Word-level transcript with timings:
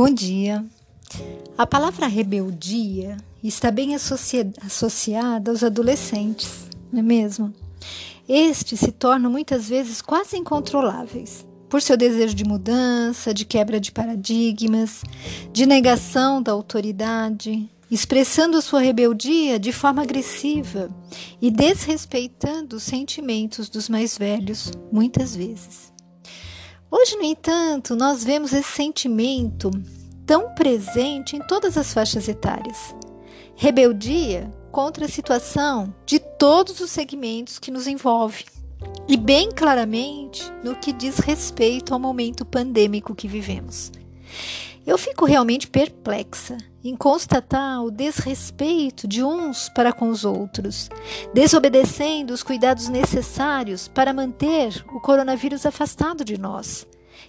Bom 0.00 0.10
dia. 0.10 0.64
A 1.58 1.66
palavra 1.66 2.06
rebeldia 2.06 3.16
está 3.42 3.68
bem 3.68 3.96
associa 3.96 4.48
associada 4.64 5.50
aos 5.50 5.64
adolescentes, 5.64 6.68
não 6.92 7.00
é 7.00 7.02
mesmo? 7.02 7.52
Estes 8.28 8.78
se 8.78 8.92
tornam 8.92 9.28
muitas 9.28 9.68
vezes 9.68 10.00
quase 10.00 10.36
incontroláveis 10.36 11.44
por 11.68 11.82
seu 11.82 11.96
desejo 11.96 12.32
de 12.32 12.44
mudança, 12.44 13.34
de 13.34 13.44
quebra 13.44 13.80
de 13.80 13.90
paradigmas, 13.90 15.02
de 15.52 15.66
negação 15.66 16.40
da 16.40 16.52
autoridade, 16.52 17.68
expressando 17.90 18.62
sua 18.62 18.80
rebeldia 18.80 19.58
de 19.58 19.72
forma 19.72 20.02
agressiva 20.02 20.88
e 21.42 21.50
desrespeitando 21.50 22.76
os 22.76 22.84
sentimentos 22.84 23.68
dos 23.68 23.88
mais 23.88 24.16
velhos, 24.16 24.70
muitas 24.92 25.34
vezes. 25.34 25.88
Hoje, 26.90 27.16
no 27.16 27.22
entanto, 27.22 27.94
nós 27.94 28.24
vemos 28.24 28.54
esse 28.54 28.70
sentimento 28.70 29.70
tão 30.28 30.50
presente 30.50 31.34
em 31.34 31.40
todas 31.40 31.78
as 31.78 31.94
faixas 31.94 32.28
etárias. 32.28 32.94
Rebeldia 33.56 34.52
contra 34.70 35.06
a 35.06 35.08
situação 35.08 35.92
de 36.04 36.18
todos 36.18 36.80
os 36.80 36.90
segmentos 36.90 37.58
que 37.58 37.70
nos 37.70 37.86
envolve, 37.86 38.44
e 39.08 39.16
bem 39.16 39.50
claramente 39.50 40.52
no 40.62 40.76
que 40.76 40.92
diz 40.92 41.18
respeito 41.18 41.94
ao 41.94 41.98
momento 41.98 42.44
pandêmico 42.44 43.14
que 43.14 43.26
vivemos. 43.26 43.90
Eu 44.86 44.98
fico 44.98 45.24
realmente 45.24 45.66
perplexa 45.66 46.58
em 46.84 46.94
constatar 46.94 47.82
o 47.82 47.90
desrespeito 47.90 49.08
de 49.08 49.24
uns 49.24 49.70
para 49.70 49.94
com 49.94 50.10
os 50.10 50.26
outros, 50.26 50.90
desobedecendo 51.32 52.34
os 52.34 52.42
cuidados 52.42 52.88
necessários 52.88 53.88
para 53.88 54.12
manter 54.12 54.84
o 54.92 55.00
coronavírus 55.00 55.64
afastado 55.64 56.22
de 56.22 56.38
nós, 56.38 56.86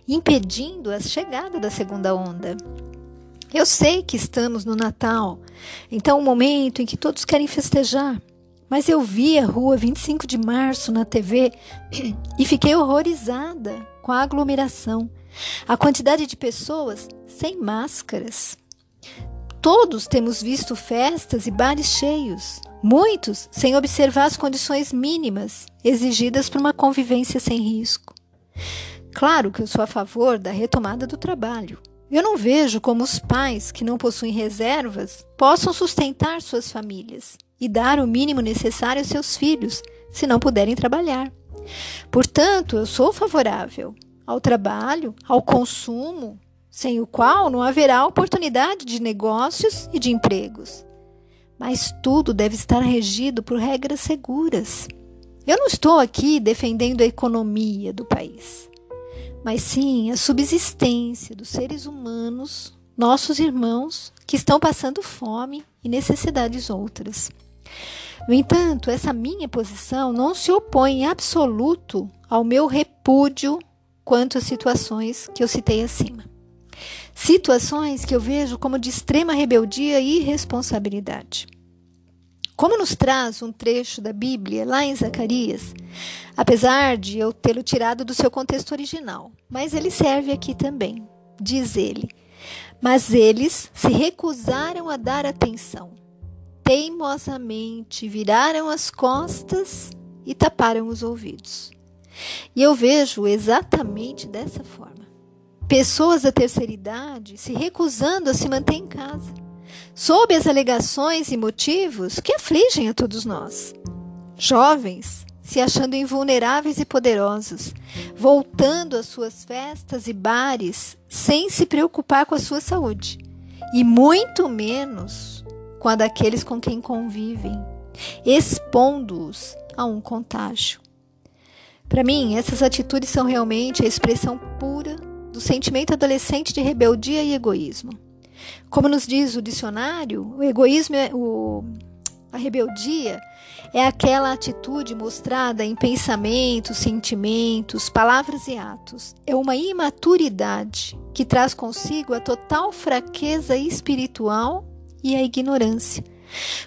impedindo 0.07 0.91
a 0.91 0.99
chegada 0.99 1.59
da 1.59 1.69
segunda 1.69 2.13
onda. 2.13 2.57
Eu 3.51 3.65
sei 3.65 4.03
que 4.03 4.15
estamos 4.15 4.63
no 4.63 4.75
Natal, 4.75 5.39
então 5.91 6.17
é 6.17 6.21
um 6.21 6.23
momento 6.23 6.81
em 6.81 6.85
que 6.85 6.95
todos 6.95 7.25
querem 7.25 7.47
festejar, 7.47 8.21
mas 8.69 8.87
eu 8.87 9.01
vi 9.01 9.39
a 9.39 9.45
rua 9.45 9.75
25 9.75 10.27
de 10.27 10.37
março 10.37 10.91
na 10.91 11.03
TV 11.03 11.51
e 12.37 12.45
fiquei 12.45 12.75
horrorizada 12.75 13.75
com 14.03 14.11
a 14.11 14.21
aglomeração 14.21 15.09
a 15.67 15.75
quantidade 15.75 16.27
de 16.27 16.37
pessoas 16.37 17.07
sem 17.27 17.59
máscaras. 17.59 18.55
Todos 19.61 20.07
temos 20.07 20.41
visto 20.41 20.75
festas 20.75 21.47
e 21.47 21.51
bares 21.51 21.87
cheios, 21.87 22.61
muitos 22.83 23.49
sem 23.51 23.75
observar 23.75 24.25
as 24.25 24.37
condições 24.37 24.93
mínimas 24.93 25.65
exigidas 25.83 26.49
para 26.49 26.59
uma 26.59 26.73
convivência 26.73 27.39
sem 27.39 27.57
risco. 27.59 28.13
Claro 29.13 29.51
que 29.51 29.61
eu 29.61 29.67
sou 29.67 29.83
a 29.83 29.87
favor 29.87 30.37
da 30.37 30.51
retomada 30.51 31.07
do 31.07 31.17
trabalho. 31.17 31.79
Eu 32.11 32.23
não 32.23 32.35
vejo 32.35 32.81
como 32.81 33.03
os 33.03 33.19
pais 33.19 33.71
que 33.71 33.83
não 33.83 33.97
possuem 33.97 34.31
reservas 34.31 35.25
possam 35.37 35.71
sustentar 35.71 36.41
suas 36.41 36.71
famílias 36.71 37.37
e 37.61 37.67
dar 37.67 37.99
o 37.99 38.07
mínimo 38.07 38.41
necessário 38.41 39.01
aos 39.01 39.09
seus 39.09 39.37
filhos, 39.37 39.83
se 40.11 40.25
não 40.25 40.39
puderem 40.39 40.75
trabalhar. 40.75 41.31
Portanto, 42.09 42.77
eu 42.77 42.85
sou 42.85 43.13
favorável 43.13 43.93
ao 44.25 44.39
trabalho, 44.39 45.13
ao 45.27 45.41
consumo, 45.41 46.39
sem 46.69 46.99
o 46.99 47.07
qual 47.07 47.49
não 47.49 47.61
haverá 47.61 48.05
oportunidade 48.05 48.85
de 48.85 49.01
negócios 49.01 49.89
e 49.91 49.99
de 49.99 50.11
empregos. 50.11 50.85
Mas 51.57 51.93
tudo 52.01 52.33
deve 52.33 52.55
estar 52.55 52.79
regido 52.79 53.43
por 53.43 53.57
regras 53.57 53.99
seguras. 53.99 54.87
Eu 55.45 55.57
não 55.57 55.65
estou 55.65 55.99
aqui 55.99 56.39
defendendo 56.39 57.01
a 57.01 57.05
economia 57.05 57.91
do 57.91 58.05
país, 58.05 58.68
mas 59.43 59.61
sim 59.61 60.11
a 60.11 60.17
subsistência 60.17 61.35
dos 61.35 61.49
seres 61.49 61.85
humanos, 61.85 62.73
nossos 62.97 63.39
irmãos, 63.39 64.11
que 64.27 64.35
estão 64.35 64.59
passando 64.59 65.01
fome 65.01 65.63
e 65.83 65.89
necessidades 65.89 66.69
outras. 66.69 67.31
No 68.27 68.33
entanto, 68.33 68.91
essa 68.91 69.13
minha 69.13 69.47
posição 69.47 70.11
não 70.11 70.35
se 70.35 70.51
opõe 70.51 71.01
em 71.01 71.05
absoluto 71.05 72.09
ao 72.29 72.43
meu 72.43 72.67
repúdio 72.67 73.59
quanto 74.03 74.37
às 74.37 74.43
situações 74.43 75.29
que 75.33 75.43
eu 75.43 75.47
citei 75.47 75.83
acima. 75.83 76.25
Situações 77.13 78.05
que 78.05 78.15
eu 78.15 78.19
vejo 78.19 78.57
como 78.57 78.79
de 78.79 78.89
extrema 78.89 79.33
rebeldia 79.33 79.99
e 79.99 80.19
irresponsabilidade. 80.19 81.47
Como 82.59 82.77
nos 82.77 82.93
traz 82.93 83.41
um 83.41 83.53
trecho 83.53 84.01
da 84.01 84.11
Bíblia 84.11 84.65
lá 84.65 84.83
em 84.83 84.93
Zacarias, 84.93 85.73
apesar 86.35 86.97
de 86.97 87.17
eu 87.17 87.31
tê-lo 87.31 87.63
tirado 87.63 88.03
do 88.03 88.13
seu 88.13 88.29
contexto 88.29 88.73
original, 88.73 89.31
mas 89.49 89.73
ele 89.73 89.89
serve 89.89 90.29
aqui 90.33 90.53
também. 90.53 91.07
Diz 91.39 91.77
ele: 91.77 92.09
Mas 92.81 93.13
eles 93.13 93.71
se 93.73 93.87
recusaram 93.87 94.89
a 94.89 94.97
dar 94.97 95.25
atenção. 95.25 95.91
Teimosamente 96.61 98.09
viraram 98.09 98.67
as 98.67 98.91
costas 98.91 99.91
e 100.25 100.35
taparam 100.35 100.89
os 100.89 101.01
ouvidos. 101.01 101.71
E 102.53 102.61
eu 102.61 102.75
vejo 102.75 103.25
exatamente 103.25 104.27
dessa 104.27 104.65
forma. 104.65 105.07
Pessoas 105.65 106.23
da 106.23 106.31
terceira 106.33 106.73
idade 106.73 107.37
se 107.37 107.53
recusando 107.53 108.29
a 108.29 108.33
se 108.33 108.49
manter 108.49 108.75
em 108.75 108.85
casa, 108.85 109.31
sob 109.93 110.35
as 110.35 110.47
alegações 110.47 111.31
e 111.31 111.37
motivos 111.37 112.19
que 112.19 112.33
afligem 112.33 112.89
a 112.89 112.93
todos 112.93 113.25
nós. 113.25 113.73
Jovens 114.37 115.25
se 115.49 115.59
achando 115.59 115.95
invulneráveis 115.95 116.77
e 116.77 116.85
poderosos, 116.85 117.73
voltando 118.15 118.95
às 118.95 119.07
suas 119.07 119.43
festas 119.43 120.05
e 120.05 120.13
bares 120.13 120.95
sem 121.07 121.49
se 121.49 121.65
preocupar 121.65 122.27
com 122.27 122.35
a 122.35 122.39
sua 122.39 122.61
saúde, 122.61 123.17
e 123.73 123.83
muito 123.83 124.47
menos 124.47 125.43
com 125.79 125.89
a 125.89 125.95
daqueles 125.95 126.43
com 126.43 126.61
quem 126.61 126.79
convivem, 126.79 127.59
expondo-os 128.23 129.57
a 129.75 129.85
um 129.85 129.99
contágio. 129.99 130.79
Para 131.87 132.03
mim, 132.03 132.37
essas 132.37 132.61
atitudes 132.61 133.09
são 133.09 133.25
realmente 133.25 133.83
a 133.83 133.87
expressão 133.87 134.37
pura 134.59 134.97
do 135.33 135.41
sentimento 135.41 135.93
adolescente 135.93 136.53
de 136.53 136.61
rebeldia 136.61 137.23
e 137.23 137.33
egoísmo. 137.33 138.08
Como 138.69 138.87
nos 138.87 139.07
diz 139.07 139.35
o 139.35 139.41
dicionário, 139.41 140.35
o 140.37 140.43
egoísmo 140.43 140.95
é 140.95 141.09
o 141.13 141.63
a 142.31 142.37
rebeldia 142.37 143.19
é 143.73 143.85
aquela 143.85 144.31
atitude 144.31 144.93
mostrada 144.93 145.65
em 145.65 145.75
pensamentos, 145.75 146.77
sentimentos, 146.77 147.89
palavras 147.89 148.47
e 148.47 148.55
atos. 148.55 149.15
É 149.25 149.35
uma 149.35 149.55
imaturidade 149.55 150.97
que 151.13 151.25
traz 151.25 151.55
consigo 151.55 152.13
a 152.13 152.19
total 152.19 152.71
fraqueza 152.71 153.55
espiritual 153.55 154.63
e 155.03 155.15
a 155.15 155.23
ignorância. 155.23 156.03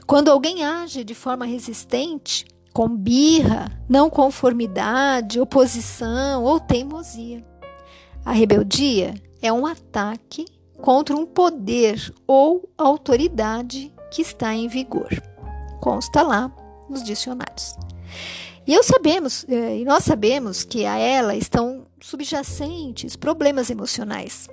Quando 0.04 0.30
alguém 0.30 0.64
age 0.64 1.04
de 1.04 1.14
forma 1.14 1.44
resistente, 1.44 2.44
com 2.72 2.88
birra, 2.88 3.70
não 3.88 4.10
conformidade, 4.10 5.40
oposição 5.40 6.42
ou 6.42 6.58
teimosia. 6.58 7.44
A 8.24 8.32
rebeldia 8.32 9.14
é 9.40 9.52
um 9.52 9.66
ataque 9.66 10.44
contra 10.82 11.16
um 11.16 11.24
poder 11.24 12.12
ou 12.26 12.68
autoridade 12.76 13.94
que 14.10 14.20
está 14.20 14.52
em 14.52 14.68
vigor. 14.68 15.08
Consta 15.80 16.22
lá 16.22 16.52
nos 16.90 17.02
dicionários. 17.02 17.76
E 18.66 18.74
eu 18.74 18.82
sabemos, 18.82 19.46
eh, 19.48 19.78
e 19.78 19.84
nós 19.84 20.04
sabemos 20.04 20.64
que 20.64 20.84
a 20.84 20.98
ela 20.98 21.34
estão 21.34 21.86
subjacentes 22.00 23.16
problemas 23.16 23.70
emocionais, 23.70 24.48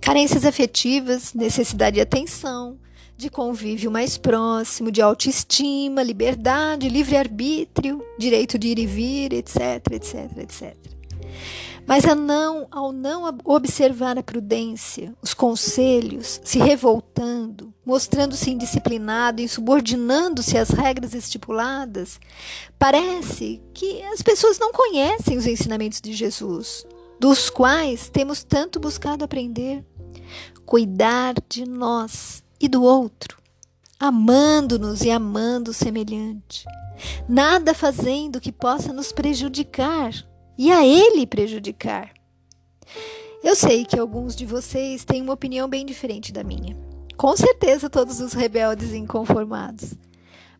carências 0.00 0.44
afetivas, 0.44 1.32
necessidade 1.34 1.96
de 1.96 2.00
atenção, 2.00 2.78
de 3.16 3.30
convívio 3.30 3.90
mais 3.90 4.18
próximo, 4.18 4.90
de 4.90 5.00
autoestima, 5.00 6.02
liberdade, 6.02 6.88
livre-arbítrio, 6.88 8.02
direito 8.18 8.58
de 8.58 8.68
ir 8.68 8.78
e 8.78 8.86
vir, 8.86 9.32
etc, 9.32 9.92
etc, 9.92 10.38
etc. 10.38 10.76
Mas 11.86 12.04
não, 12.04 12.66
ao 12.70 12.90
não 12.90 13.22
observar 13.44 14.18
a 14.18 14.22
prudência, 14.22 15.14
os 15.22 15.32
conselhos, 15.32 16.40
se 16.42 16.58
revoltando, 16.58 17.72
mostrando-se 17.84 18.50
indisciplinado, 18.50 19.40
insubordinando-se 19.40 20.58
às 20.58 20.70
regras 20.70 21.14
estipuladas, 21.14 22.18
parece 22.76 23.62
que 23.72 24.02
as 24.02 24.20
pessoas 24.20 24.58
não 24.58 24.72
conhecem 24.72 25.38
os 25.38 25.46
ensinamentos 25.46 26.00
de 26.00 26.12
Jesus, 26.12 26.84
dos 27.20 27.48
quais 27.48 28.08
temos 28.08 28.42
tanto 28.42 28.80
buscado 28.80 29.24
aprender. 29.24 29.84
Cuidar 30.64 31.34
de 31.48 31.64
nós 31.64 32.42
e 32.60 32.66
do 32.66 32.82
outro, 32.82 33.38
amando-nos 34.00 35.02
e 35.02 35.10
amando 35.12 35.70
o 35.70 35.74
semelhante, 35.74 36.64
nada 37.28 37.72
fazendo 37.72 38.40
que 38.40 38.50
possa 38.50 38.92
nos 38.92 39.12
prejudicar 39.12 40.12
e 40.58 40.70
a 40.72 40.84
ele 40.84 41.26
prejudicar. 41.26 42.12
Eu 43.42 43.54
sei 43.54 43.84
que 43.84 43.98
alguns 43.98 44.34
de 44.34 44.44
vocês 44.44 45.04
têm 45.04 45.22
uma 45.22 45.34
opinião 45.34 45.68
bem 45.68 45.86
diferente 45.86 46.32
da 46.32 46.42
minha. 46.42 46.76
Com 47.16 47.36
certeza, 47.36 47.88
todos 47.88 48.20
os 48.20 48.32
rebeldes 48.32 48.92
inconformados. 48.92 49.94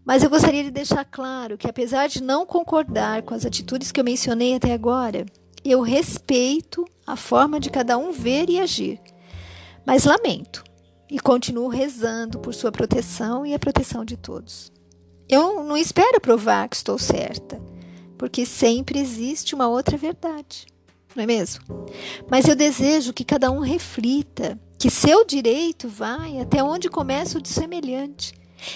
Mas 0.04 0.22
eu 0.22 0.30
gostaria 0.30 0.62
de 0.62 0.70
deixar 0.70 1.04
claro 1.04 1.58
que, 1.58 1.68
apesar 1.68 2.08
de 2.08 2.22
não 2.22 2.46
concordar 2.46 3.22
com 3.22 3.34
as 3.34 3.44
atitudes 3.44 3.90
que 3.90 3.98
eu 3.98 4.04
mencionei 4.04 4.54
até 4.54 4.72
agora, 4.72 5.26
eu 5.64 5.80
respeito 5.80 6.84
a 7.04 7.16
forma 7.16 7.58
de 7.58 7.70
cada 7.70 7.98
um 7.98 8.12
ver 8.12 8.48
e 8.48 8.60
agir 8.60 9.00
Mas 9.84 10.04
lamento 10.04 10.62
e 11.10 11.18
continuo 11.18 11.68
rezando 11.68 12.38
por 12.38 12.54
sua 12.54 12.70
proteção 12.70 13.44
e 13.44 13.52
a 13.52 13.58
proteção 13.58 14.04
de 14.04 14.16
todos. 14.16 14.72
Eu 15.28 15.64
não 15.64 15.76
espero 15.76 16.20
provar 16.20 16.68
que 16.68 16.76
estou 16.76 16.98
certa, 16.98 17.60
porque 18.16 18.44
sempre 18.46 18.98
existe 18.98 19.54
uma 19.54 19.68
outra 19.68 19.96
verdade, 19.96 20.66
não 21.14 21.24
é 21.24 21.26
mesmo? 21.26 21.64
Mas 22.30 22.46
eu 22.48 22.56
desejo 22.56 23.12
que 23.12 23.24
cada 23.24 23.50
um 23.50 23.60
reflita 23.60 24.58
que 24.78 24.90
seu 24.90 25.24
direito 25.24 25.88
vai 25.88 26.38
até 26.40 26.62
onde 26.62 26.88
começa 26.88 27.38
o 27.38 27.40
de 27.40 27.48
semelhante 27.48 28.34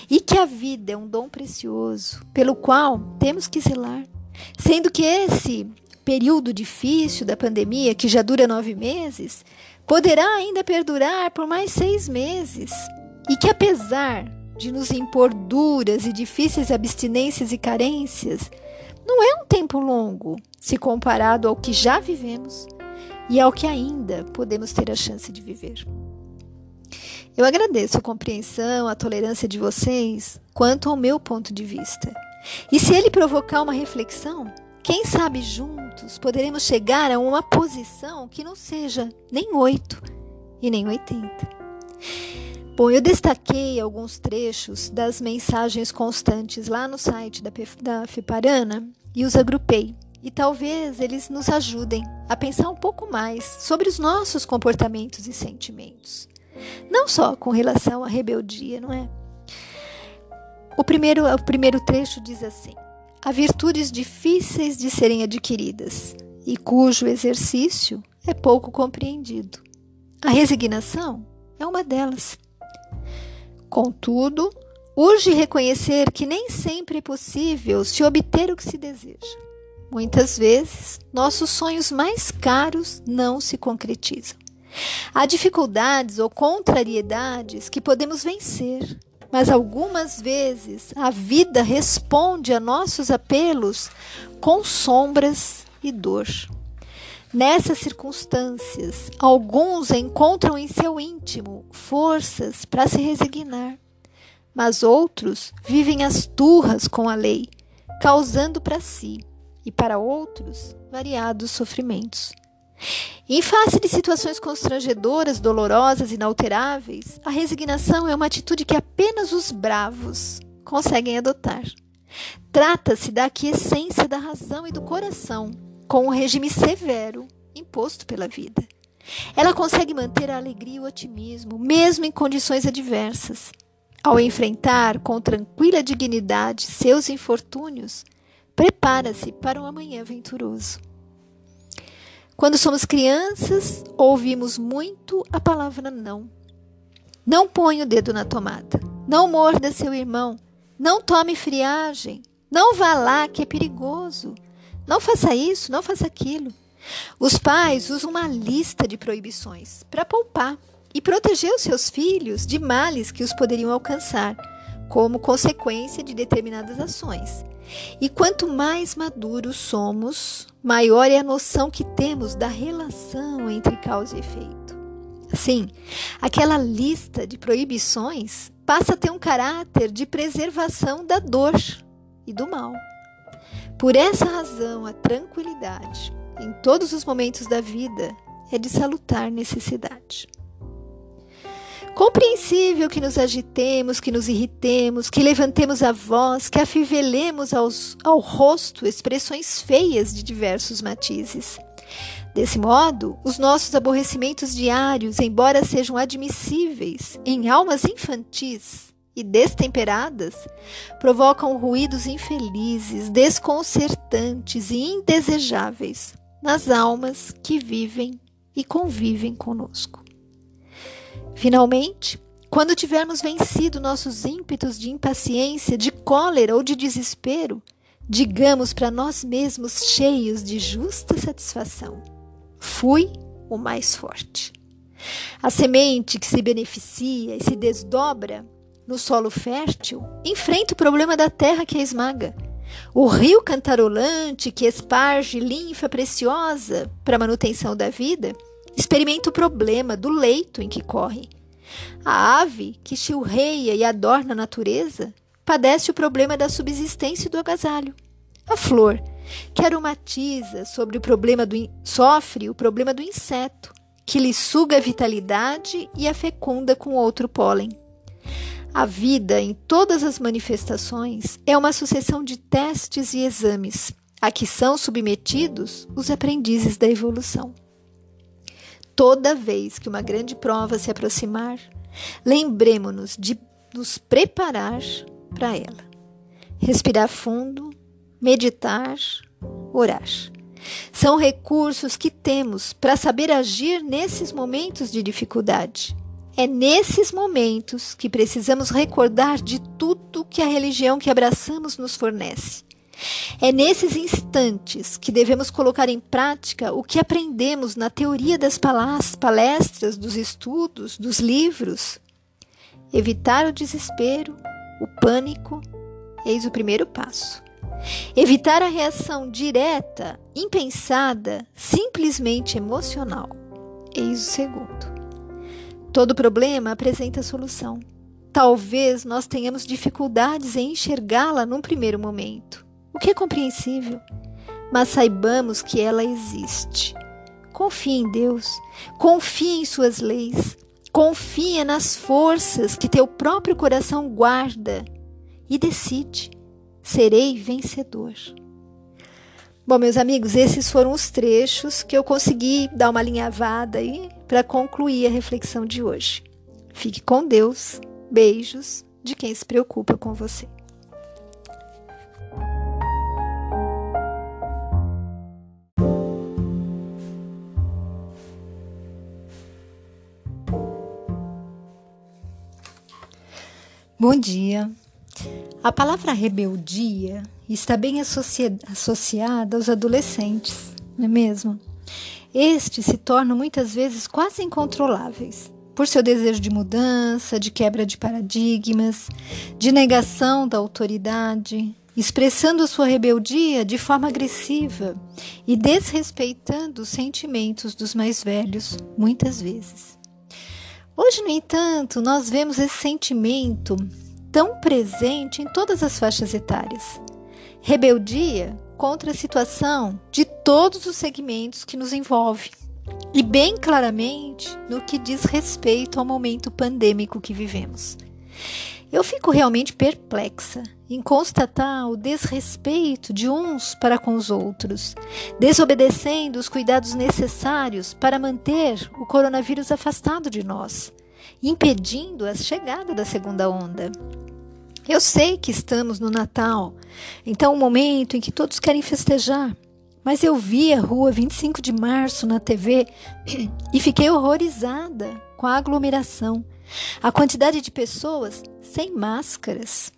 e 0.09 0.21
que 0.21 0.39
a 0.39 0.45
vida 0.45 0.93
é 0.93 0.97
um 0.97 1.07
dom 1.07 1.29
precioso 1.29 2.25
pelo 2.33 2.55
qual 2.55 2.99
temos 3.19 3.47
que 3.47 3.61
zelar, 3.61 4.05
sendo 4.59 4.91
que 4.91 5.03
esse 5.03 5.67
período 6.05 6.53
difícil 6.53 7.27
da 7.27 7.37
pandemia, 7.37 7.95
que 7.95 8.09
já 8.09 8.23
dura 8.23 8.49
nove 8.49 8.75
meses, 8.75 9.45
poderá 9.87 10.27
ainda 10.37 10.65
perdurar 10.65 11.31
por 11.31 11.47
mais 11.47 11.73
seis 11.73 12.09
meses 12.09 12.71
e 13.29 13.37
que, 13.37 13.49
apesar 13.49 14.25
de 14.57 14.73
nos 14.73 14.91
impor 14.91 15.33
duras 15.33 16.07
e 16.07 16.13
difíceis 16.13 16.71
abstinências 16.71 17.53
e 17.53 17.59
carências, 17.59 18.51
não 19.07 19.23
é 19.23 19.43
um 19.43 19.47
tempo 19.47 19.79
longo 19.79 20.37
se 20.61 20.77
comparado 20.77 21.49
ao 21.49 21.57
que 21.57 21.73
já 21.73 22.01
vivemos 22.01 22.67
e 23.29 23.39
ao 23.41 23.53
que 23.53 23.67
ainda 23.67 24.25
podemos 24.33 24.73
ter 24.73 24.91
a 24.91 24.97
chance 24.97 25.31
de 25.31 25.41
viver. 25.41 25.87
Eu 27.37 27.45
agradeço 27.45 27.97
a 27.97 28.03
compreensão, 28.03 28.89
a 28.89 28.95
tolerância 28.95 29.49
de 29.49 29.59
vocês 29.59 30.41
quanto 30.53 30.91
ao 30.91 30.97
meu 30.97 31.19
ponto 31.21 31.55
de 31.55 31.65
vista. 31.65 32.13
E 32.73 32.79
se 32.79 32.95
ele 32.95 33.11
provocar 33.11 33.63
uma 33.63 33.73
reflexão, 33.73 34.53
quem 34.83 35.05
sabe 35.05 35.41
juntos 35.43 36.19
poderemos 36.19 36.63
chegar 36.65 37.11
a 37.13 37.19
uma 37.19 37.43
posição 37.43 38.27
que 38.27 38.43
não 38.43 38.57
seja 38.57 39.09
nem 39.31 39.55
8 39.55 40.03
e 40.61 40.71
nem 40.71 40.89
80. 40.89 41.29
Bom, 42.81 42.91
eu 42.91 43.03
destaquei 43.03 43.79
alguns 43.79 44.19
trechos 44.19 44.89
das 44.89 45.21
mensagens 45.21 45.93
constantes 45.93 46.67
lá 46.67 46.89
no 46.89 46.97
site 46.97 47.43
da, 47.43 47.51
da 47.83 48.05
e 49.15 49.23
os 49.23 49.37
agrupei. 49.37 49.95
E 50.23 50.31
talvez 50.31 50.99
eles 50.99 51.29
nos 51.29 51.51
ajudem 51.51 52.03
a 52.27 52.35
pensar 52.35 52.71
um 52.71 52.75
pouco 52.75 53.07
mais 53.13 53.45
sobre 53.45 53.87
os 53.87 53.99
nossos 53.99 54.47
comportamentos 54.47 55.27
e 55.27 55.33
sentimentos. 55.35 56.27
Não 56.91 57.07
só 57.07 57.37
com 57.37 57.51
relação 57.51 58.03
à 58.03 58.09
rebeldia, 58.09 58.81
não 58.81 58.91
é? 58.91 59.11
O 60.75 60.83
primeiro, 60.83 61.27
o 61.27 61.45
primeiro 61.45 61.85
trecho 61.85 62.19
diz 62.23 62.43
assim: 62.43 62.73
Há 63.23 63.31
virtudes 63.31 63.93
difíceis 63.93 64.79
de 64.79 64.89
serem 64.91 65.23
adquiridas 65.23 66.17
e 66.47 66.57
cujo 66.57 67.07
exercício 67.07 68.03
é 68.27 68.33
pouco 68.33 68.71
compreendido. 68.71 69.59
A 70.23 70.31
resignação 70.31 71.27
é 71.59 71.67
uma 71.67 71.85
delas. 71.85 72.39
Contudo, 73.69 74.51
urge 74.97 75.31
reconhecer 75.33 76.11
que 76.11 76.27
nem 76.27 76.51
sempre 76.51 76.99
é 76.99 77.03
possível 77.03 77.85
se 77.85 78.03
obter 78.03 78.51
o 78.51 78.57
que 78.57 78.65
se 78.65 78.77
deseja. 78.77 79.39
Muitas 79.91 80.39
vezes, 80.39 81.01
nossos 81.13 81.51
sonhos 81.51 81.91
mais 81.91 82.31
caros 82.31 83.03
não 83.07 83.41
se 83.41 83.59
concretizam. 83.59 84.39
Há 85.13 85.27
dificuldades 85.27 86.19
ou 86.19 86.31
contrariedades 86.31 87.69
que 87.69 87.81
podemos 87.81 88.23
vencer 88.23 88.99
mas 89.31 89.49
algumas 89.49 90.21
vezes 90.21 90.93
a 90.97 91.11
vida 91.11 91.63
responde 91.63 92.53
a 92.53 92.61
nossos 92.61 93.11
apelos 93.11 93.91
com 94.41 94.65
sombras 94.65 95.65
e 95.83 95.93
dor. 95.93 96.27
Nessas 97.33 97.79
circunstâncias, 97.79 99.09
alguns 99.17 99.93
encontram 99.93 100.59
em 100.59 100.67
seu 100.67 100.99
íntimo 100.99 101.65
forças 101.71 102.65
para 102.65 102.89
se 102.89 103.01
resignar, 103.01 103.79
mas 104.53 104.83
outros 104.83 105.53
vivem 105.65 106.03
as 106.03 106.27
turras 106.27 106.89
com 106.89 107.09
a 107.09 107.15
lei, 107.15 107.49
causando 108.03 108.61
para 108.61 108.81
si 108.81 109.25
e 109.65 109.71
para 109.71 109.97
outros 109.97 110.75
variados 110.91 111.53
sofrimentos. 111.53 112.33
Em 113.29 113.41
face 113.41 113.79
de 113.79 113.89
situações 113.89 114.41
constrangedoras, 114.41 115.39
dolorosas, 115.39 116.11
inalteráveis, 116.11 117.21
a 117.25 117.31
resignação 117.31 118.09
é 118.09 118.15
uma 118.15 118.27
atitude 118.27 118.65
que 118.65 118.77
apenas 118.77 119.33
os 119.33 119.53
bravos 119.53 120.41
conseguem 120.65 121.17
adotar. 121.17 121.63
Trata-se 122.51 123.13
da 123.13 123.27
aquiescência 123.27 124.09
da 124.09 124.19
razão 124.19 124.67
e 124.67 124.73
do 124.73 124.83
coração, 124.83 125.53
com 125.91 126.07
um 126.07 126.11
regime 126.11 126.49
severo 126.49 127.27
imposto 127.53 128.07
pela 128.07 128.29
vida. 128.29 128.63
Ela 129.35 129.53
consegue 129.53 129.93
manter 129.93 130.31
a 130.31 130.37
alegria 130.37 130.77
e 130.77 130.79
o 130.79 130.85
otimismo, 130.85 131.59
mesmo 131.59 132.05
em 132.05 132.13
condições 132.13 132.65
adversas. 132.65 133.51
Ao 134.01 134.21
enfrentar 134.21 135.01
com 135.01 135.21
tranquila 135.21 135.83
dignidade 135.83 136.63
seus 136.63 137.09
infortúnios, 137.09 138.05
prepara-se 138.55 139.33
para 139.33 139.61
um 139.61 139.67
amanhã 139.67 140.05
venturoso. 140.05 140.79
Quando 142.37 142.57
somos 142.57 142.85
crianças, 142.85 143.83
ouvimos 143.99 144.57
muito 144.57 145.25
a 145.33 145.41
palavra 145.41 145.91
não. 145.91 146.31
Não 147.27 147.49
ponha 147.49 147.83
o 147.83 147.89
dedo 147.89 148.13
na 148.13 148.25
tomada. 148.25 148.79
Não 149.09 149.29
morda 149.29 149.73
seu 149.73 149.93
irmão. 149.93 150.39
Não 150.79 151.03
tome 151.03 151.35
friagem. 151.35 152.23
Não 152.49 152.77
vá 152.77 152.95
lá 152.95 153.27
que 153.27 153.43
é 153.43 153.45
perigoso. 153.45 154.37
Não 154.91 154.99
faça 154.99 155.33
isso, 155.33 155.71
não 155.71 155.85
faça 155.85 156.05
aquilo. 156.05 156.53
Os 157.21 157.39
pais 157.39 157.91
usam 157.91 158.11
uma 158.11 158.27
lista 158.27 158.89
de 158.89 158.99
proibições 158.99 159.85
para 159.89 160.05
poupar 160.05 160.59
e 160.93 161.01
proteger 161.01 161.55
os 161.55 161.63
seus 161.63 161.89
filhos 161.89 162.45
de 162.45 162.59
males 162.59 163.13
que 163.13 163.23
os 163.23 163.33
poderiam 163.33 163.71
alcançar, 163.71 164.37
como 164.89 165.21
consequência 165.21 166.03
de 166.03 166.13
determinadas 166.13 166.81
ações. 166.81 167.45
E 168.01 168.09
quanto 168.09 168.49
mais 168.49 168.97
maduros 168.97 169.59
somos, 169.59 170.49
maior 170.61 171.09
é 171.09 171.19
a 171.19 171.23
noção 171.23 171.71
que 171.71 171.85
temos 171.85 172.35
da 172.35 172.49
relação 172.49 173.49
entre 173.49 173.77
causa 173.77 174.17
e 174.17 174.19
efeito. 174.19 174.77
Assim, 175.33 175.69
aquela 176.21 176.59
lista 176.59 177.25
de 177.29 177.39
proibições 177.39 178.51
passa 178.67 178.95
a 178.95 178.97
ter 178.97 179.13
um 179.13 179.21
caráter 179.21 179.89
de 179.89 180.05
preservação 180.05 181.07
da 181.07 181.21
dor 181.21 181.55
e 182.27 182.33
do 182.33 182.51
mal. 182.51 182.73
Por 183.81 183.97
essa 183.97 184.27
razão, 184.27 184.85
a 184.85 184.93
tranquilidade 184.93 186.13
em 186.39 186.53
todos 186.63 186.93
os 186.93 187.03
momentos 187.03 187.47
da 187.47 187.63
vida 187.63 188.15
é 188.53 188.59
de 188.59 188.69
salutar 188.69 189.31
necessidade. 189.31 190.29
Compreensível 191.95 192.91
que 192.91 193.01
nos 193.01 193.17
agitemos, 193.17 193.99
que 193.99 194.13
nos 194.13 194.29
irritemos, 194.29 195.09
que 195.09 195.23
levantemos 195.23 195.83
a 195.83 195.93
voz, 195.93 196.51
que 196.51 196.61
afivelemos 196.61 197.55
aos, 197.55 197.97
ao 198.05 198.19
rosto 198.19 198.87
expressões 198.87 199.63
feias 199.63 200.15
de 200.15 200.23
diversos 200.23 200.83
matizes. 200.83 201.59
Desse 202.35 202.59
modo, 202.59 203.19
os 203.25 203.39
nossos 203.39 203.75
aborrecimentos 203.75 204.55
diários, 204.55 205.19
embora 205.21 205.65
sejam 205.65 205.97
admissíveis 205.97 207.19
em 207.25 207.49
almas 207.49 207.87
infantis 207.87 208.90
e 209.21 209.23
destemperadas, 209.23 210.35
provocam 210.99 211.57
ruídos 211.59 212.07
infelizes, 212.07 213.09
desconcertantes 213.11 214.71
e 214.71 214.79
indesejáveis 214.79 216.15
nas 216.43 216.71
almas 216.71 217.33
que 217.43 217.59
vivem 217.59 218.19
e 218.57 218.65
convivem 218.65 219.35
conosco. 219.35 220.03
Finalmente, 221.35 222.21
quando 222.51 222.75
tivermos 222.75 223.23
vencido 223.23 223.81
nossos 223.81 224.25
ímpetos 224.25 224.79
de 224.79 224.91
impaciência, 224.91 225.79
de 225.79 225.91
cólera 225.91 226.57
ou 226.57 226.63
de 226.63 226.75
desespero, 226.75 227.63
digamos 228.09 228.73
para 228.73 228.91
nós 228.91 229.23
mesmos, 229.23 229.85
cheios 229.95 230.43
de 230.43 230.59
justa 230.59 231.17
satisfação: 231.17 232.03
Fui 232.59 233.11
o 233.49 233.57
mais 233.57 233.95
forte. 233.95 234.53
A 235.43 235.49
semente 235.49 236.19
que 236.19 236.27
se 236.27 236.43
beneficia 236.43 237.37
e 237.37 237.43
se 237.43 237.57
desdobra 237.57 238.45
no 238.91 238.99
solo 238.99 239.31
fértil 239.31 240.05
enfrenta 240.25 240.75
o 240.75 240.77
problema 240.77 241.17
da 241.17 241.31
terra 241.31 241.65
que 241.65 241.79
a 241.79 241.81
esmaga. 241.83 242.35
O 242.93 243.07
rio 243.07 243.41
cantarolante 243.41 244.51
que 244.51 244.67
esparge 244.67 245.39
linfa 245.39 245.89
preciosa 245.89 246.91
para 247.05 247.15
a 247.15 247.19
manutenção 247.19 247.77
da 247.77 247.89
vida 247.89 248.33
experimenta 248.77 249.31
o 249.31 249.33
problema 249.33 249.97
do 249.97 250.09
leito 250.09 250.61
em 250.61 250.69
que 250.69 250.83
corre. 250.83 251.29
A 252.05 252.41
ave, 252.41 252.81
que 252.83 252.97
chilreia 252.97 253.77
e 253.77 253.85
adorna 253.85 254.33
a 254.33 254.37
natureza, 254.37 255.15
padece 255.45 255.93
o 255.93 255.95
problema 255.95 256.37
da 256.37 256.49
subsistência 256.49 257.31
do 257.31 257.39
agasalho. 257.39 257.95
A 258.49 258.57
flor, 258.57 259.01
que 259.55 259.65
aromatiza 259.65 260.65
sobre 260.65 260.99
o 260.99 261.01
problema 261.01 261.47
do 261.47 261.57
sofre 261.85 262.51
o 262.51 262.55
problema 262.55 262.93
do 262.93 263.03
inseto, 263.03 263.73
que 264.05 264.19
lhe 264.19 264.35
suga 264.35 264.79
a 264.79 264.81
vitalidade 264.81 265.89
e 265.97 266.09
a 266.09 266.15
fecunda 266.15 266.75
com 266.75 266.95
outro 266.95 267.29
pólen. 267.29 267.69
A 268.73 268.87
vida, 268.87 269.41
em 269.41 269.53
todas 269.53 270.05
as 270.05 270.19
manifestações, 270.19 271.39
é 271.45 271.59
uma 271.59 271.73
sucessão 271.73 272.23
de 272.23 272.37
testes 272.37 273.13
e 273.15 273.25
exames 273.25 273.93
a 274.21 274.31
que 274.31 274.47
são 274.47 274.77
submetidos 274.77 275.89
os 275.97 276.11
aprendizes 276.11 276.77
da 276.77 276.87
evolução. 276.87 277.55
Toda 278.95 279.35
vez 279.35 279.79
que 279.79 279.89
uma 279.89 280.03
grande 280.03 280.37
prova 280.37 280.79
se 280.79 280.91
aproximar, 280.91 281.59
lembremos-nos 282.25 283.17
de 283.19 283.39
nos 283.75 283.99
preparar 283.99 284.81
para 285.35 285.57
ela. 285.57 285.91
Respirar 286.59 287.09
fundo, 287.09 287.71
meditar, 288.21 288.97
orar. 289.73 290.09
São 290.93 291.17
recursos 291.17 291.97
que 291.97 292.11
temos 292.11 292.73
para 292.75 292.97
saber 292.97 293.33
agir 293.33 293.83
nesses 293.83 294.33
momentos 294.33 294.93
de 294.93 295.03
dificuldade. 295.03 295.97
É 296.41 296.47
nesses 296.47 297.13
momentos 297.13 297.95
que 297.95 298.09
precisamos 298.09 298.71
recordar 298.71 299.43
de 299.43 299.61
tudo 299.77 300.25
que 300.25 300.41
a 300.41 300.47
religião 300.47 300.99
que 300.99 301.11
abraçamos 301.11 301.77
nos 301.77 301.97
fornece. 301.97 302.65
É 303.43 303.53
nesses 303.53 303.95
instantes 303.95 304.97
que 304.97 305.13
devemos 305.13 305.51
colocar 305.51 305.91
em 305.91 306.01
prática 306.01 306.73
o 306.73 306.83
que 306.83 306.99
aprendemos 306.99 307.77
na 307.77 307.91
teoria 307.91 308.39
das 308.39 308.57
palestras, 308.57 309.99
dos 309.99 310.17
estudos, 310.17 310.97
dos 310.97 311.21
livros. 311.21 311.99
Evitar 312.91 313.45
o 313.45 313.53
desespero, 313.53 314.35
o 314.81 314.87
pânico, 314.99 315.61
eis 316.25 316.47
o 316.47 316.51
primeiro 316.51 316.87
passo. 316.87 317.43
Evitar 318.17 318.63
a 318.63 318.69
reação 318.69 319.31
direta, 319.31 320.19
impensada, 320.35 321.47
simplesmente 321.55 322.57
emocional, 322.57 323.29
eis 323.95 324.27
o 324.27 324.31
segundo. 324.31 325.00
Todo 325.93 326.15
problema 326.15 326.73
apresenta 326.73 327.23
solução. 327.23 327.81
Talvez 328.33 329.05
nós 329.05 329.27
tenhamos 329.27 329.67
dificuldades 329.67 330.57
em 330.57 330.73
enxergá-la 330.73 331.45
num 331.45 331.61
primeiro 331.61 331.99
momento 331.99 332.71
o 332.93 332.99
que 332.99 333.11
é 333.11 333.15
compreensível, 333.15 334.01
mas 334.73 334.89
saibamos 334.89 335.63
que 335.63 335.81
ela 335.81 336.05
existe. 336.05 336.95
Confie 337.53 338.01
em 338.01 338.11
Deus, 338.11 338.47
confie 338.99 339.61
em 339.61 339.65
suas 339.65 339.99
leis, 339.99 340.57
confia 340.93 341.65
nas 341.65 341.97
forças 341.97 342.77
que 342.77 342.89
teu 342.89 343.07
próprio 343.07 343.55
coração 343.55 344.09
guarda 344.09 344.85
e 345.49 345.59
decide: 345.59 346.31
serei 346.83 347.37
vencedor. 347.37 348.15
Bom, 349.71 349.79
meus 349.79 349.97
amigos, 349.97 350.35
esses 350.35 350.69
foram 350.69 350.91
os 350.91 351.11
trechos 351.11 351.85
que 351.85 351.97
eu 351.97 352.03
consegui 352.03 352.69
dar 352.75 352.91
uma 352.91 352.99
alinhavada 352.99 353.79
aí 353.79 354.09
para 354.27 354.43
concluir 354.43 355.07
a 355.07 355.11
reflexão 355.11 355.65
de 355.65 355.81
hoje. 355.81 356.25
Fique 356.75 357.01
com 357.01 357.25
Deus. 357.25 357.81
Beijos 358.11 358.85
de 359.01 359.15
quem 359.15 359.33
se 359.33 359.45
preocupa 359.45 359.97
com 359.97 360.13
você. 360.13 360.49
Bom 373.97 374.17
dia. 374.19 374.69
A 375.63 375.71
palavra 375.71 376.13
rebeldia 376.13 377.23
está 377.55 377.77
bem 377.77 378.01
associada 378.01 379.57
aos 379.57 379.69
adolescentes, 379.69 380.75
não 380.97 381.07
é 381.07 381.09
mesmo? 381.09 381.59
Estes 382.33 382.87
se 382.87 382.97
tornam 382.97 383.37
muitas 383.37 383.75
vezes 383.75 384.07
quase 384.07 384.43
incontroláveis 384.43 385.53
por 385.75 385.89
seu 385.89 386.03
desejo 386.03 386.41
de 386.41 386.51
mudança, 386.51 387.41
de 387.41 387.51
quebra 387.51 387.87
de 387.87 387.97
paradigmas, 387.97 389.09
de 389.59 389.73
negação 389.73 390.47
da 390.47 390.59
autoridade, 390.59 391.75
expressando 391.97 392.67
sua 392.69 392.87
rebeldia 392.87 393.65
de 393.65 393.79
forma 393.79 394.09
agressiva 394.09 394.95
e 395.47 395.57
desrespeitando 395.57 396.83
os 396.83 396.89
sentimentos 396.89 397.75
dos 397.75 397.95
mais 397.95 398.23
velhos, 398.23 398.77
muitas 398.97 399.41
vezes. 399.41 399.99
Hoje, 400.97 401.23
no 401.23 401.31
entanto, 401.31 402.01
nós 402.03 402.29
vemos 402.29 402.59
esse 402.59 402.77
sentimento 402.77 403.75
tão 404.31 404.61
presente 404.61 405.43
em 405.43 405.47
todas 405.47 405.83
as 405.83 405.99
faixas 405.99 406.35
etárias. 406.35 407.01
Rebeldia 407.63 408.59
contra 408.77 409.11
a 409.11 409.15
situação 409.15 410.01
de 410.11 410.25
todos 410.25 410.87
os 410.87 410.97
segmentos 410.97 411.65
que 411.65 411.77
nos 411.77 411.93
envolve 411.93 412.51
e 413.13 413.23
bem 413.23 413.57
claramente 413.57 414.49
no 414.69 414.81
que 414.81 414.99
diz 414.99 415.25
respeito 415.25 415.99
ao 415.99 416.05
momento 416.05 416.51
pandêmico 416.51 417.21
que 417.21 417.35
vivemos. 417.35 417.99
Eu 418.91 419.05
fico 419.05 419.31
realmente 419.31 419.73
perplexa 419.73 420.63
em 420.89 421.01
constatar 421.01 421.89
o 421.89 421.97
desrespeito 421.97 423.13
de 423.13 423.29
uns 423.29 423.75
para 423.77 423.99
com 423.99 424.15
os 424.15 424.31
outros, 424.31 424.97
desobedecendo 425.39 426.39
os 426.39 426.49
cuidados 426.49 426.95
necessários 426.95 427.95
para 427.95 428.19
manter 428.19 428.91
o 428.99 429.07
coronavírus 429.07 429.71
afastado 429.71 430.29
de 430.29 430.43
nós, 430.43 430.93
impedindo 431.41 432.27
a 432.27 432.35
chegada 432.35 432.93
da 432.93 433.05
segunda 433.05 433.49
onda. 433.49 433.93
Eu 434.91 435.01
sei 435.01 435.39
que 435.39 435.53
estamos 435.53 436.01
no 436.01 436.11
Natal, 436.11 436.75
então 437.25 437.53
é 437.53 437.55
um 437.55 437.59
momento 437.59 438.17
em 438.17 438.21
que 438.21 438.33
todos 438.33 438.59
querem 438.59 438.83
festejar. 438.83 439.57
Mas 440.03 440.25
eu 440.25 440.35
vi 440.35 440.73
a 440.73 440.81
rua 440.81 441.13
25 441.13 441.63
de 441.63 441.73
março 441.73 442.27
na 442.27 442.41
TV 442.41 442.89
e 443.73 443.79
fiquei 443.79 444.11
horrorizada 444.11 445.09
com 445.37 445.47
a 445.47 445.57
aglomeração, 445.57 446.45
a 447.01 447.13
quantidade 447.13 447.61
de 447.61 447.71
pessoas 447.71 448.43
sem 448.61 448.93
máscaras. 448.93 449.93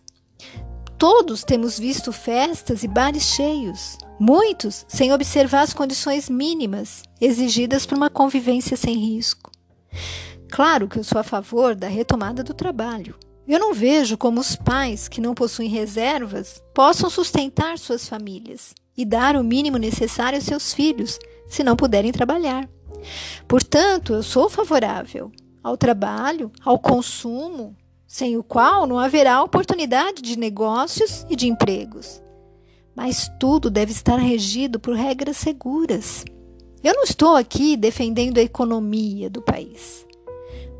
Todos 0.98 1.42
temos 1.42 1.78
visto 1.78 2.12
festas 2.12 2.82
e 2.82 2.86
bares 2.86 3.22
cheios, 3.22 3.96
muitos 4.20 4.84
sem 4.86 5.10
observar 5.10 5.62
as 5.62 5.72
condições 5.72 6.28
mínimas 6.28 7.02
exigidas 7.18 7.86
para 7.86 7.96
uma 7.96 8.10
convivência 8.10 8.76
sem 8.76 8.94
risco. 8.94 9.50
Claro 10.50 10.86
que 10.86 10.98
eu 10.98 11.04
sou 11.04 11.18
a 11.18 11.24
favor 11.24 11.74
da 11.74 11.88
retomada 11.88 12.44
do 12.44 12.52
trabalho. 12.52 13.16
Eu 13.46 13.58
não 13.58 13.74
vejo 13.74 14.16
como 14.16 14.40
os 14.40 14.54
pais 14.54 15.08
que 15.08 15.20
não 15.20 15.34
possuem 15.34 15.68
reservas 15.68 16.62
possam 16.72 17.10
sustentar 17.10 17.78
suas 17.78 18.08
famílias 18.08 18.74
e 18.96 19.04
dar 19.04 19.36
o 19.36 19.42
mínimo 19.42 19.78
necessário 19.78 20.38
aos 20.38 20.44
seus 20.44 20.72
filhos, 20.72 21.18
se 21.48 21.64
não 21.64 21.76
puderem 21.76 22.12
trabalhar. 22.12 22.68
Portanto, 23.48 24.14
eu 24.14 24.22
sou 24.22 24.48
favorável 24.48 25.32
ao 25.62 25.76
trabalho, 25.76 26.50
ao 26.64 26.78
consumo, 26.78 27.76
sem 28.06 28.36
o 28.36 28.42
qual 28.42 28.86
não 28.86 28.98
haverá 28.98 29.42
oportunidade 29.42 30.20
de 30.22 30.38
negócios 30.38 31.24
e 31.30 31.36
de 31.36 31.48
empregos. 31.48 32.22
Mas 32.94 33.30
tudo 33.40 33.70
deve 33.70 33.92
estar 33.92 34.16
regido 34.16 34.78
por 34.78 34.94
regras 34.94 35.36
seguras. 35.38 36.24
Eu 36.82 36.94
não 36.94 37.04
estou 37.04 37.36
aqui 37.36 37.76
defendendo 37.76 38.38
a 38.38 38.42
economia 38.42 39.30
do 39.30 39.40
país, 39.40 40.06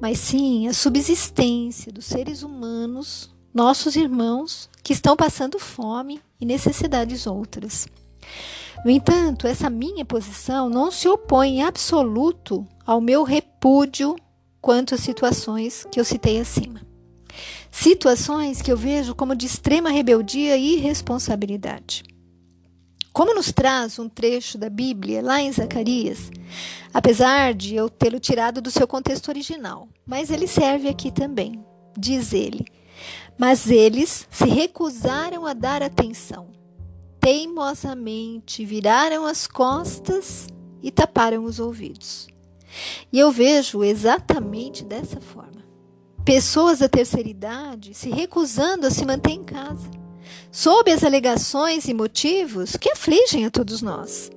mas 0.02 0.18
sim 0.18 0.66
a 0.66 0.72
subsistência 0.72 1.92
dos 1.92 2.06
seres 2.06 2.42
humanos, 2.42 3.32
nossos 3.54 3.94
irmãos, 3.94 4.68
que 4.82 4.92
estão 4.92 5.16
passando 5.16 5.60
fome 5.60 6.20
e 6.40 6.44
necessidades 6.44 7.24
outras. 7.24 7.86
No 8.84 8.90
entanto, 8.90 9.46
essa 9.46 9.70
minha 9.70 10.04
posição 10.04 10.68
não 10.68 10.90
se 10.90 11.06
opõe 11.06 11.58
em 11.58 11.62
absoluto 11.62 12.66
ao 12.84 13.00
meu 13.00 13.22
repúdio 13.22 14.16
quanto 14.60 14.92
às 14.92 15.02
situações 15.02 15.86
que 15.88 16.00
eu 16.00 16.04
citei 16.04 16.40
acima. 16.40 16.82
Situações 17.70 18.60
que 18.60 18.72
eu 18.72 18.76
vejo 18.76 19.14
como 19.14 19.36
de 19.36 19.46
extrema 19.46 19.88
rebeldia 19.88 20.56
e 20.56 20.78
irresponsabilidade. 20.78 22.02
Como 23.12 23.34
nos 23.34 23.52
traz 23.52 23.98
um 23.98 24.08
trecho 24.08 24.56
da 24.56 24.70
Bíblia 24.70 25.22
lá 25.22 25.40
em 25.40 25.52
Zacarias, 25.52 26.30
apesar 26.94 27.52
de 27.52 27.74
eu 27.74 27.90
tê-lo 27.90 28.18
tirado 28.18 28.62
do 28.62 28.70
seu 28.70 28.86
contexto 28.86 29.28
original, 29.28 29.86
mas 30.06 30.30
ele 30.30 30.46
serve 30.46 30.88
aqui 30.88 31.12
também. 31.12 31.62
Diz 31.96 32.32
ele: 32.32 32.64
Mas 33.38 33.70
eles 33.70 34.26
se 34.30 34.46
recusaram 34.46 35.46
a 35.46 35.52
dar 35.52 35.82
atenção. 35.82 36.48
Teimosamente 37.20 38.64
viraram 38.64 39.26
as 39.26 39.46
costas 39.46 40.46
e 40.82 40.90
taparam 40.90 41.44
os 41.44 41.60
ouvidos. 41.60 42.28
E 43.12 43.18
eu 43.18 43.30
vejo 43.30 43.84
exatamente 43.84 44.84
dessa 44.84 45.20
forma 45.20 45.52
pessoas 46.24 46.78
da 46.78 46.88
terceira 46.88 47.28
idade 47.28 47.94
se 47.94 48.08
recusando 48.10 48.86
a 48.86 48.90
se 48.90 49.04
manter 49.04 49.32
em 49.32 49.44
casa, 49.44 49.90
sob 50.50 50.90
as 50.90 51.04
alegações 51.04 51.86
e 51.86 51.94
motivos 51.94 52.76
que 52.76 52.90
afligem 52.90 53.46
a 53.46 53.50
todos 53.50 53.82
nós. 53.82 54.30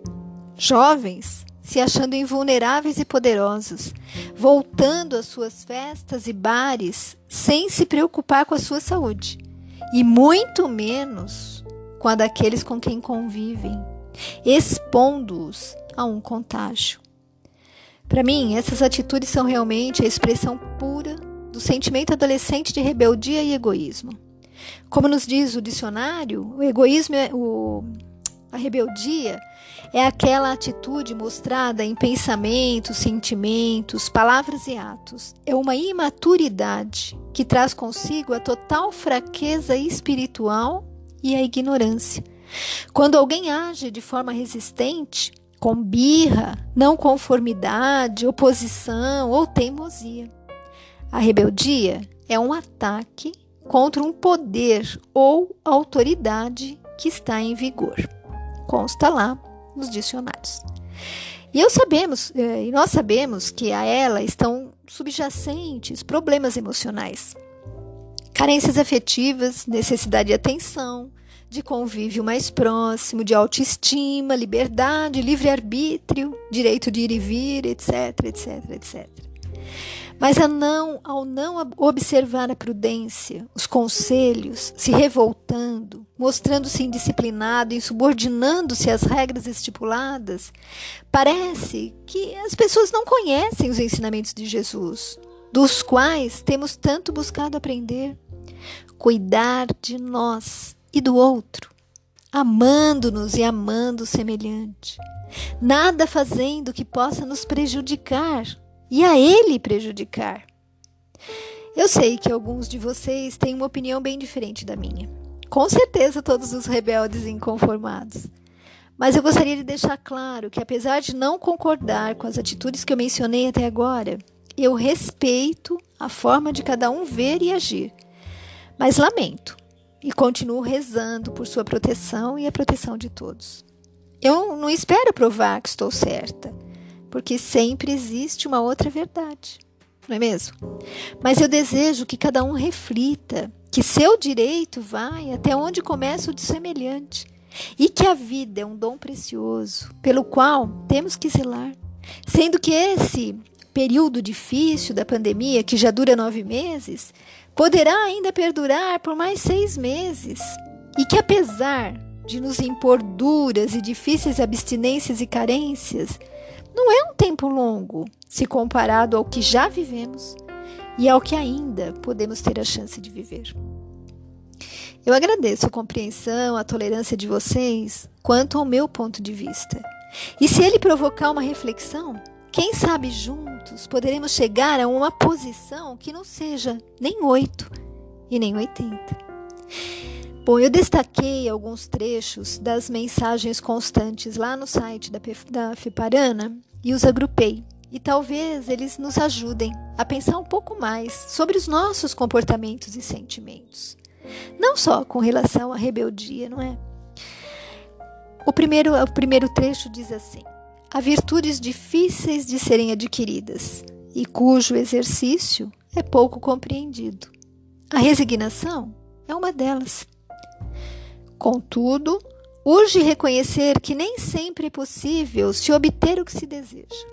Jovens 0.58 1.46
se 1.66 1.80
achando 1.82 2.16
invulneráveis 2.16 3.00
e 3.00 3.06
poderosos, 3.06 3.92
voltando 4.36 5.16
às 5.16 5.26
suas 5.26 5.64
festas 5.64 6.28
e 6.28 6.34
bares 6.34 7.18
sem 7.28 7.70
se 7.70 7.88
preocupar 7.88 8.46
com 8.46 8.54
a 8.54 8.60
sua 8.60 8.80
saúde, 8.80 9.40
e 9.92 10.04
muito 10.04 10.70
menos 10.70 11.64
com 11.98 12.08
a 12.08 12.14
daqueles 12.14 12.62
com 12.62 12.80
quem 12.80 13.02
convivem, 13.02 13.84
expondo-os 14.46 15.76
a 15.98 16.06
um 16.06 16.22
contágio. 16.22 17.00
Para 18.08 18.24
mim, 18.24 18.56
essas 18.56 18.84
atitudes 18.84 19.30
são 19.30 19.44
realmente 19.44 20.04
a 20.04 20.08
expressão 20.08 20.60
pura 20.78 21.16
do 21.52 21.60
sentimento 21.60 22.14
adolescente 22.14 22.72
de 22.72 22.80
rebeldia 22.80 23.42
e 23.42 23.54
egoísmo. 23.54 24.25
Como 24.90 25.08
nos 25.08 25.26
diz 25.26 25.56
o 25.56 25.62
dicionário, 25.62 26.56
o 26.58 26.64
egoísmo 26.64 27.16
é 27.16 27.30
o 27.34 27.84
A 28.52 28.58
rebeldia 28.58 29.40
é 29.94 30.06
aquela 30.06 30.52
atitude 30.52 31.14
mostrada 31.14 31.84
em 31.84 31.96
pensamentos, 31.96 32.98
sentimentos, 32.98 34.10
palavras 34.10 34.68
e 34.68 34.78
atos. 34.78 35.34
É 35.46 35.54
uma 35.54 35.76
imaturidade 35.76 37.18
que 37.34 37.44
traz 37.44 37.74
consigo 37.74 38.34
a 38.34 38.40
total 38.40 38.92
fraqueza 38.92 39.76
espiritual 39.76 40.86
e 41.22 41.36
a 41.36 41.42
ignorância. 41.42 42.24
Quando 42.94 43.18
alguém 43.18 43.52
age 43.52 43.92
de 43.92 44.02
forma 44.02 44.32
resistente, 44.32 45.32
com 45.60 45.76
birra, 45.76 46.58
não 46.76 46.96
conformidade, 46.96 48.28
oposição 48.28 49.32
ou 49.32 49.48
teimosia. 49.48 50.32
A 51.12 51.20
rebeldia 51.20 52.02
é 52.28 52.40
um 52.40 52.54
ataque 52.54 53.32
contra 53.68 54.02
um 54.02 54.14
poder 54.14 55.00
ou 55.14 55.56
autoridade 55.64 56.80
que 56.98 57.08
está 57.08 57.42
em 57.42 57.56
vigor. 57.56 57.96
Consta 58.68 59.10
lá 59.10 59.38
nos 59.76 59.90
dicionários. 59.90 60.62
E 61.54 61.60
eu 61.60 61.70
sabemos, 61.70 62.32
eh, 62.36 62.66
e 62.66 62.72
nós 62.72 62.92
sabemos 62.92 63.50
que 63.50 63.72
a 63.72 63.84
ela 63.84 64.22
estão 64.22 64.74
subjacentes 64.88 66.04
problemas 66.04 66.58
emocionais, 66.58 67.36
carências 68.34 68.78
afetivas, 68.78 69.66
necessidade 69.66 70.28
de 70.28 70.34
atenção, 70.34 71.10
de 71.50 71.64
convívio 71.64 72.24
mais 72.24 72.50
próximo, 72.50 73.24
de 73.24 73.34
autoestima, 73.34 74.36
liberdade, 74.36 75.22
livre-arbítrio, 75.22 76.36
direito 76.52 76.92
de 76.92 77.02
ir 77.02 77.12
e 77.12 77.20
vir, 77.20 77.66
etc, 77.66 78.26
etc, 78.26 78.72
etc. 78.72 79.10
Mas 80.20 80.38
não, 80.38 81.00
ao 81.04 81.26
não 81.26 81.70
observar 81.78 82.50
a 82.50 82.56
prudência, 82.56 83.46
os 83.54 83.68
conselhos, 83.68 84.74
se 84.78 84.92
revoltando, 84.92 86.06
mostrando-se 86.18 86.84
indisciplinado, 86.84 87.74
insubordinando-se 87.74 88.90
às 88.90 89.04
regras 89.04 89.46
estipuladas, 89.46 90.54
parece 91.12 91.94
que 92.06 92.34
as 92.38 92.56
pessoas 92.56 92.92
não 92.92 93.04
conhecem 93.04 93.70
os 93.70 93.80
ensinamentos 93.80 94.34
de 94.34 94.46
Jesus, 94.46 95.20
dos 95.52 95.84
quais 95.84 96.42
temos 96.42 96.76
tanto 96.76 97.12
buscado 97.12 97.58
aprender. 97.58 98.18
Cuidar 98.98 99.68
de 99.82 99.98
nós 99.98 100.76
e 100.94 101.02
do 101.02 101.16
outro, 101.16 101.70
amando-nos 102.32 103.36
e 103.36 103.44
amando 103.44 104.04
o 104.04 104.08
semelhante, 104.08 104.98
nada 105.62 106.08
fazendo 106.08 106.72
que 106.72 106.86
possa 106.86 107.26
nos 107.26 107.44
prejudicar 107.44 108.46
e 108.96 109.04
a 109.04 109.20
ele 109.20 109.60
prejudicar. 109.60 110.46
Eu 111.76 111.86
sei 111.86 112.18
que 112.18 112.32
alguns 112.32 112.66
de 112.66 112.80
vocês 112.80 113.36
têm 113.36 113.54
uma 113.54 113.66
opinião 113.66 114.00
bem 114.00 114.18
diferente 114.18 114.64
da 114.64 114.78
minha. 114.78 115.10
Com 115.50 115.68
certeza, 115.68 116.24
todos 116.24 116.54
os 116.54 116.66
rebeldes 116.66 117.26
inconformados. 117.26 118.28
Mas 118.98 119.18
eu 119.18 119.22
gostaria 119.22 119.58
de 119.58 119.66
deixar 119.66 119.98
claro 119.98 120.50
que, 120.50 120.62
apesar 120.62 121.02
de 121.02 121.14
não 121.14 121.38
concordar 121.38 122.16
com 122.16 122.26
as 122.26 122.38
atitudes 122.38 122.86
que 122.86 122.94
eu 122.94 122.96
mencionei 122.96 123.50
até 123.50 123.66
agora, 123.66 124.18
eu 124.56 124.74
respeito 124.74 125.78
a 126.00 126.08
forma 126.08 126.54
de 126.54 126.64
cada 126.64 126.90
um 126.90 127.04
ver 127.04 127.42
e 127.42 127.52
agir. 127.52 127.92
Mas 128.80 128.96
lamento 128.96 129.58
e 130.02 130.10
continuo 130.14 130.62
rezando 130.62 131.34
por 131.34 131.46
sua 131.46 131.66
proteção 131.66 132.40
e 132.40 132.48
a 132.48 132.52
proteção 132.52 132.98
de 132.98 133.10
todos. 133.10 133.66
Eu 134.22 134.56
não 134.56 134.70
espero 134.70 135.12
provar 135.12 135.60
que 135.60 135.68
estou 135.68 135.92
certa, 135.92 136.54
porque 137.16 137.38
sempre 137.38 137.94
existe 137.94 138.46
uma 138.46 138.60
outra 138.60 138.90
verdade, 138.90 139.58
não 140.06 140.18
é 140.18 140.20
mesmo? 140.20 140.58
Mas 141.24 141.40
eu 141.40 141.48
desejo 141.48 142.06
que 142.06 142.18
cada 142.18 142.44
um 142.44 142.52
reflita 142.52 143.50
que 143.72 143.82
seu 143.82 144.18
direito 144.18 144.82
vai 144.82 145.32
até 145.32 145.56
onde 145.56 145.82
começa 145.82 146.30
o 146.30 146.34
de 146.34 146.42
semelhante 146.42 147.26
e 147.80 147.88
que 147.88 148.06
a 148.06 148.14
vida 148.14 148.60
é 148.60 148.66
um 148.66 148.76
dom 148.76 148.98
precioso 148.98 149.96
pelo 150.02 150.26
qual 150.26 150.68
temos 150.90 151.16
que 151.16 151.30
zelar, 151.30 151.72
sendo 152.28 152.60
que 152.60 152.74
esse 152.74 153.34
período 153.74 154.22
difícil 154.22 154.94
da 154.94 155.06
pandemia, 155.06 155.64
que 155.64 155.78
já 155.78 155.92
dura 155.92 156.18
nove 156.18 156.44
meses, 156.44 157.14
poderá 157.56 157.96
ainda 158.04 158.34
perdurar 158.34 159.00
por 159.00 159.16
mais 159.16 159.40
seis 159.40 159.78
meses 159.78 160.42
e 161.00 161.06
que, 161.06 161.18
apesar 161.18 161.94
de 162.26 162.42
nos 162.42 162.60
impor 162.60 163.02
duras 163.02 163.74
e 163.74 163.82
difíceis 163.82 164.38
abstinências 164.42 165.22
e 165.22 165.26
carências, 165.26 166.20
não 166.76 166.92
é 166.92 167.12
um 167.12 167.16
tempo 167.16 167.48
longo 167.48 168.06
se 168.28 168.46
comparado 168.46 169.16
ao 169.16 169.24
que 169.24 169.42
já 169.42 169.68
vivemos 169.68 170.36
e 170.98 171.08
ao 171.08 171.22
que 171.22 171.36
ainda 171.36 171.94
podemos 172.02 172.42
ter 172.42 172.60
a 172.60 172.64
chance 172.64 173.00
de 173.00 173.10
viver. 173.10 173.56
Eu 175.06 175.14
agradeço 175.14 175.68
a 175.68 175.70
compreensão, 175.70 176.58
a 176.58 176.64
tolerância 176.64 177.16
de 177.16 177.28
vocês 177.28 178.10
quanto 178.22 178.58
ao 178.58 178.66
meu 178.66 178.88
ponto 178.88 179.22
de 179.22 179.32
vista. 179.32 179.82
E 180.42 180.48
se 180.48 180.64
ele 180.64 180.80
provocar 180.80 181.32
uma 181.32 181.42
reflexão, 181.42 182.22
quem 182.52 182.74
sabe 182.74 183.12
juntos 183.12 183.86
poderemos 183.88 184.32
chegar 184.32 184.80
a 184.80 184.88
uma 184.88 185.12
posição 185.12 185.96
que 185.96 186.12
não 186.12 186.24
seja 186.24 186.78
nem 187.00 187.24
8 187.24 187.70
e 188.32 188.40
nem 188.40 188.56
80. 188.56 189.18
Bom, 190.46 190.60
eu 190.60 190.70
destaquei 190.70 191.50
alguns 191.50 191.88
trechos 191.88 192.60
das 192.60 192.88
mensagens 192.88 193.60
constantes 193.60 194.38
lá 194.38 194.56
no 194.56 194.68
site 194.68 195.12
da, 195.12 195.20
da 195.50 195.76
FIPARANA 195.76 196.56
e 196.84 196.94
os 196.94 197.04
agrupei. 197.04 197.64
E 197.92 198.00
talvez 198.00 198.70
eles 198.70 199.00
nos 199.00 199.18
ajudem 199.18 199.72
a 199.98 200.06
pensar 200.06 200.38
um 200.38 200.44
pouco 200.44 200.80
mais 200.80 201.14
sobre 201.30 201.58
os 201.58 201.68
nossos 201.68 202.14
comportamentos 202.14 202.96
e 202.96 203.02
sentimentos. 203.02 203.98
Não 204.60 204.78
só 204.78 205.04
com 205.04 205.18
relação 205.18 205.74
à 205.74 205.78
rebeldia, 205.78 206.48
não 206.48 206.62
é? 206.62 206.78
O 208.46 208.54
primeiro, 208.54 208.94
o 209.02 209.12
primeiro 209.12 209.52
trecho 209.52 209.90
diz 209.90 210.12
assim: 210.12 210.44
Há 210.94 211.02
virtudes 211.02 211.60
difíceis 211.60 212.46
de 212.46 212.60
serem 212.60 212.92
adquiridas 212.92 213.84
e 214.14 214.28
cujo 214.28 214.76
exercício 214.76 215.72
é 215.96 216.04
pouco 216.04 216.40
compreendido. 216.40 217.30
A 217.92 217.98
resignação 217.98 218.94
é 219.28 219.34
uma 219.34 219.52
delas. 219.52 220.06
Contudo, 221.38 222.20
urge 222.64 223.02
reconhecer 223.02 223.80
que 223.80 223.96
nem 223.96 224.18
sempre 224.18 224.68
é 224.68 224.70
possível 224.70 225.54
se 225.54 225.72
obter 225.72 226.20
o 226.20 226.26
que 226.26 226.32
se 226.32 226.46
deseja. 226.46 227.06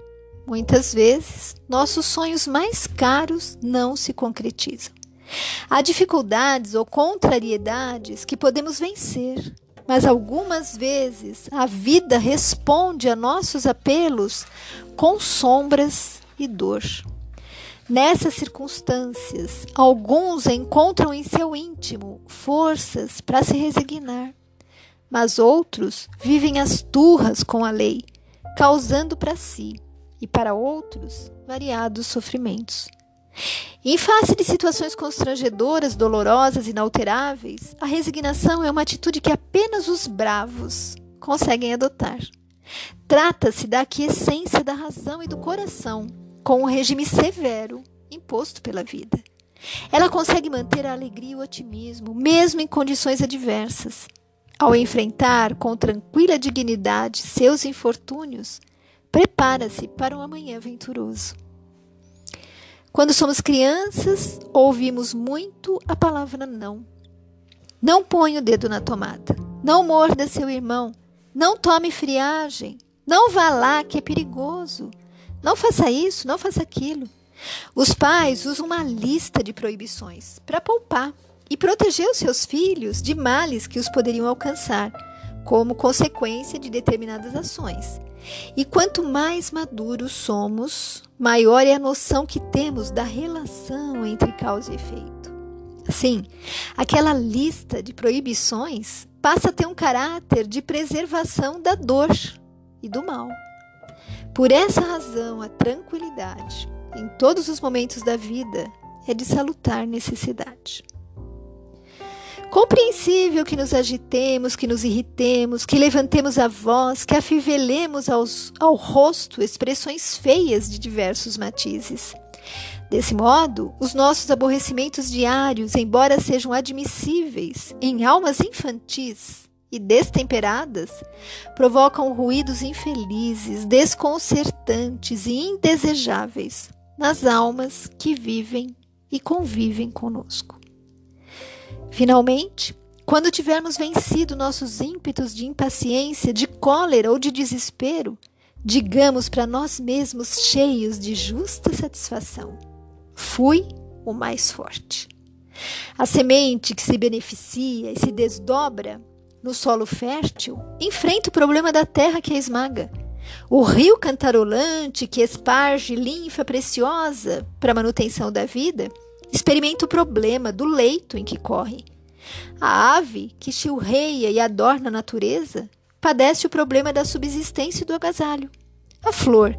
Muitas 0.47 0.93
vezes, 0.93 1.55
nossos 1.69 2.07
sonhos 2.07 2.47
mais 2.47 2.87
caros 2.87 3.59
não 3.63 3.97
se 3.97 4.13
concretizam. 4.13 4.93
Há 5.71 5.81
dificuldades 5.81 6.75
ou 6.75 6.85
contrariedades 6.85 8.25
que 8.25 8.37
podemos 8.37 8.79
vencer 8.79 9.55
mas 9.87 10.07
algumas 10.07 10.77
vezes 10.77 11.49
a 11.51 11.67
vida 11.67 12.19
responde 12.19 13.09
a 13.09 13.17
nossos 13.17 13.67
apelos 13.67 14.47
com 14.97 15.19
sombras 15.19 16.21
e 16.39 16.47
dor. 16.47 16.83
Nessas 17.89 18.35
circunstâncias, 18.35 19.67
alguns 19.75 20.47
encontram 20.47 21.13
em 21.13 21.25
seu 21.25 21.55
íntimo 21.55 22.21
forças 22.27 23.21
para 23.21 23.43
se 23.43 23.57
resignar, 23.57 24.33
mas 25.11 25.39
outros 25.39 26.09
vivem 26.21 26.61
as 26.61 26.81
turras 26.81 27.43
com 27.43 27.65
a 27.65 27.71
lei, 27.71 28.03
causando 28.57 29.17
para 29.17 29.35
si 29.35 29.81
e 30.21 30.27
para 30.29 30.55
outros 30.55 31.31
variados 31.47 32.07
sofrimentos. 32.07 32.87
Em 33.85 33.99
face 33.99 34.37
de 34.37 34.45
situações 34.45 34.95
constrangedoras, 34.95 35.97
dolorosas, 35.97 36.69
inalteráveis, 36.69 37.75
a 37.81 37.87
resignação 37.87 38.63
é 38.63 38.71
uma 38.71 38.83
atitude 38.83 39.21
que 39.21 39.33
apenas 39.33 39.89
os 39.89 40.07
bravos 40.07 40.95
conseguem 41.19 41.75
adotar. 41.75 42.21
Trata-se 43.09 43.67
da 43.67 43.81
aquiescência 43.81 44.63
da 44.63 44.73
razão 44.73 45.23
e 45.23 45.27
do 45.27 45.37
coração, 45.37 46.07
com 46.43 46.63
o 46.63 46.67
regime 46.67 47.07
severo 47.07 47.83
imposto 48.11 48.61
pela 48.63 48.85
vida. 48.85 49.23
Ela 49.91 50.09
consegue 50.09 50.51
manter 50.51 50.87
a 50.87 50.93
alegria 50.93 51.33
e 51.33 51.35
o 51.37 51.41
otimismo, 51.41 52.15
mesmo 52.15 52.61
em 52.61 52.67
condições 52.67 53.23
adversas. 53.23 54.09
Ao 54.59 54.75
enfrentar 54.75 55.55
com 55.55 55.77
tranquila 55.77 56.39
dignidade 56.39 57.19
seus 57.19 57.65
infortúnios, 57.65 58.61
prepara-se 59.11 59.89
para 59.89 60.17
um 60.17 60.21
amanhã 60.21 60.59
venturoso. 60.61 61.35
Quando 62.93 63.15
somos 63.15 63.41
crianças, 63.41 64.39
ouvimos 64.53 65.15
muito 65.15 65.81
a 65.89 65.97
palavra 65.97 66.45
não. 66.47 66.85
Não 67.81 68.05
ponha 68.05 68.39
o 68.39 68.43
dedo 68.43 68.69
na 68.69 68.81
tomada. 68.81 69.35
Não 69.65 69.85
morda 69.85 70.29
seu 70.29 70.49
irmão. 70.49 70.93
Não 71.35 71.57
tome 71.57 71.91
friagem. 71.91 72.79
Não 73.07 73.31
vá 73.31 73.51
lá 73.51 73.83
que 73.83 73.99
é 73.99 74.01
perigoso. 74.01 74.91
Não 75.43 75.57
faça 75.57 75.91
isso, 75.91 76.27
não 76.27 76.39
faça 76.39 76.63
aquilo. 76.63 77.09
Os 77.75 77.93
pais 77.93 78.47
usam 78.47 78.67
uma 78.67 78.83
lista 78.83 79.43
de 79.43 79.53
proibições 79.53 80.39
para 80.47 80.61
poupar 80.61 81.13
e 81.51 81.57
proteger 81.57 82.09
os 82.09 82.17
seus 82.17 82.45
filhos 82.45 83.03
de 83.03 83.15
males 83.15 83.67
que 83.67 83.79
os 83.79 83.89
poderiam 83.89 84.27
alcançar, 84.27 84.93
como 85.45 85.75
consequência 85.75 86.59
de 86.59 86.71
determinadas 86.71 87.35
ações. 87.35 88.01
E 88.57 88.65
quanto 88.65 89.03
mais 89.03 89.51
maduros 89.51 90.13
somos, 90.13 91.03
maior 91.19 91.67
é 91.67 91.75
a 91.75 91.79
noção 91.79 92.25
que 92.25 92.39
temos 92.39 92.91
da 92.91 93.03
relação 93.03 94.07
entre 94.07 94.31
causa 94.33 94.71
e 94.71 94.77
efeito. 94.77 95.33
Assim, 95.89 96.25
aquela 96.77 97.13
lista 97.13 97.83
de 97.83 97.93
proibições 97.93 99.09
passa 99.21 99.49
a 99.49 99.53
ter 99.53 99.67
um 99.67 99.75
caráter 99.75 100.47
de 100.47 100.63
preservação 100.63 101.61
da 101.61 101.75
dor 101.75 102.09
e 102.81 102.89
do 102.89 103.05
mal. 103.05 103.29
Por 104.35 104.51
essa 104.51 104.81
razão, 104.81 105.43
a 105.43 105.49
tranquilidade 105.49 106.67
em 106.97 107.07
todos 107.19 107.49
os 107.49 107.61
momentos 107.61 108.03
da 108.03 108.17
vida 108.17 108.67
é 109.07 109.13
de 109.13 109.27
salutar 109.27 109.87
necessidade. 109.87 110.83
Compreensível 112.51 113.45
que 113.45 113.57
nos 113.57 113.75
agitemos, 113.75 114.57
que 114.57 114.67
nos 114.67 114.85
irritemos, 114.85 115.67
que 115.67 115.79
levantemos 115.79 116.39
a 116.39 116.49
voz, 116.49 117.05
que 117.05 117.15
afivelemos 117.15 118.09
aos, 118.09 118.53
ao 118.59 118.75
rosto 118.75 119.43
expressões 119.43 120.17
feias 120.17 120.71
de 120.71 120.79
diversos 120.79 121.37
matizes. 121.37 122.15
Desse 122.91 123.15
modo, 123.15 123.75
os 123.81 123.93
nossos 123.93 124.31
aborrecimentos 124.31 125.11
diários, 125.11 125.75
embora 125.75 126.21
sejam 126.21 126.53
admissíveis 126.53 127.75
em 127.81 128.05
almas 128.05 128.41
infantis 128.41 129.43
e 129.73 129.79
destemperadas, 129.79 131.03
provocam 131.57 132.13
ruídos 132.13 132.61
infelizes, 132.61 133.65
desconcertantes 133.65 135.25
e 135.25 135.33
indesejáveis 135.33 136.69
nas 136.99 137.25
almas 137.25 137.91
que 137.99 138.15
vivem 138.15 138.77
e 139.11 139.19
convivem 139.19 139.91
conosco. 139.91 140.61
Finalmente, 141.91 142.77
quando 143.07 143.31
tivermos 143.31 143.79
vencido 143.79 144.37
nossos 144.37 144.81
ímpetos 144.81 145.35
de 145.35 145.47
impaciência, 145.47 146.33
de 146.33 146.47
cólera 146.47 147.11
ou 147.11 147.19
de 147.19 147.31
desespero, 147.31 148.17
digamos 148.63 149.29
para 149.29 149.47
nós 149.47 149.81
mesmos 149.81 150.39
cheios 150.43 150.99
de 150.99 151.15
justa 151.15 151.73
satisfação: 151.75 152.59
Fui 153.15 153.67
o 154.05 154.13
mais 154.13 154.53
forte. 154.53 155.09
A 155.99 156.07
semente 156.07 156.75
que 156.75 156.83
se 156.83 156.97
beneficia 156.97 157.93
e 157.93 157.99
se 157.99 158.11
desdobra 158.11 159.01
no 159.43 159.53
solo 159.53 159.85
fértil 159.85 160.59
enfrenta 160.81 161.29
o 161.29 161.33
problema 161.33 161.73
da 161.73 161.85
terra 161.85 162.21
que 162.21 162.33
a 162.33 162.39
esmaga. 162.39 162.91
O 163.49 163.63
rio 163.63 163.99
cantarolante 163.99 165.07
que 165.07 165.23
esparge 165.23 165.95
linfa 165.95 166.45
preciosa 166.45 167.47
para 167.59 167.73
a 167.73 167.75
manutenção 167.75 168.31
da 168.31 168.45
vida 168.45 168.89
experimenta 169.33 169.85
o 169.85 169.89
problema 169.89 170.53
do 170.53 170.65
leito 170.65 171.17
em 171.17 171.25
que 171.25 171.39
corre. 171.39 171.85
A 172.61 172.97
ave, 172.97 173.35
que 173.41 173.51
chilreia 173.51 174.31
e 174.31 174.39
adorna 174.39 174.89
a 174.89 174.93
natureza, 174.93 175.69
padece 176.01 176.47
o 176.47 176.51
problema 176.51 176.93
da 176.93 177.05
subsistência 177.05 177.85
do 177.85 177.95
agasalho. 177.95 178.51
A 179.05 179.13
flor, 179.13 179.57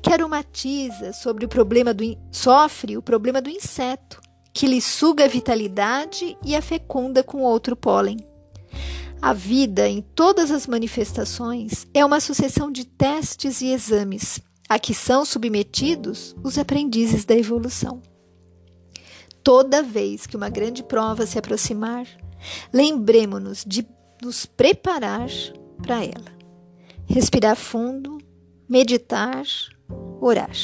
que 0.00 0.12
aromatiza 0.12 1.12
sobre 1.12 1.44
o 1.44 1.48
problema 1.48 1.92
do 1.92 2.04
sofre 2.30 2.96
o 2.96 3.02
problema 3.02 3.40
do 3.40 3.50
inseto, 3.50 4.20
que 4.52 4.66
lhe 4.66 4.80
suga 4.80 5.24
a 5.24 5.28
vitalidade 5.28 6.36
e 6.44 6.54
a 6.54 6.62
fecunda 6.62 7.24
com 7.24 7.42
outro 7.42 7.74
pólen. 7.74 8.16
A 9.24 9.32
vida, 9.32 9.88
em 9.88 10.02
todas 10.02 10.50
as 10.50 10.66
manifestações, 10.66 11.86
é 11.94 12.04
uma 12.04 12.20
sucessão 12.20 12.70
de 12.70 12.84
testes 12.84 13.62
e 13.62 13.68
exames 13.68 14.38
a 14.68 14.78
que 14.78 14.92
são 14.92 15.24
submetidos 15.24 16.36
os 16.44 16.58
aprendizes 16.58 17.24
da 17.24 17.34
evolução. 17.34 18.02
Toda 19.42 19.82
vez 19.82 20.26
que 20.26 20.36
uma 20.36 20.50
grande 20.50 20.82
prova 20.82 21.24
se 21.24 21.38
aproximar, 21.38 22.06
lembremos-nos 22.70 23.64
de 23.66 23.88
nos 24.22 24.44
preparar 24.44 25.30
para 25.82 26.04
ela. 26.04 26.36
Respirar 27.06 27.56
fundo, 27.56 28.18
meditar, 28.68 29.42
orar. 30.20 30.54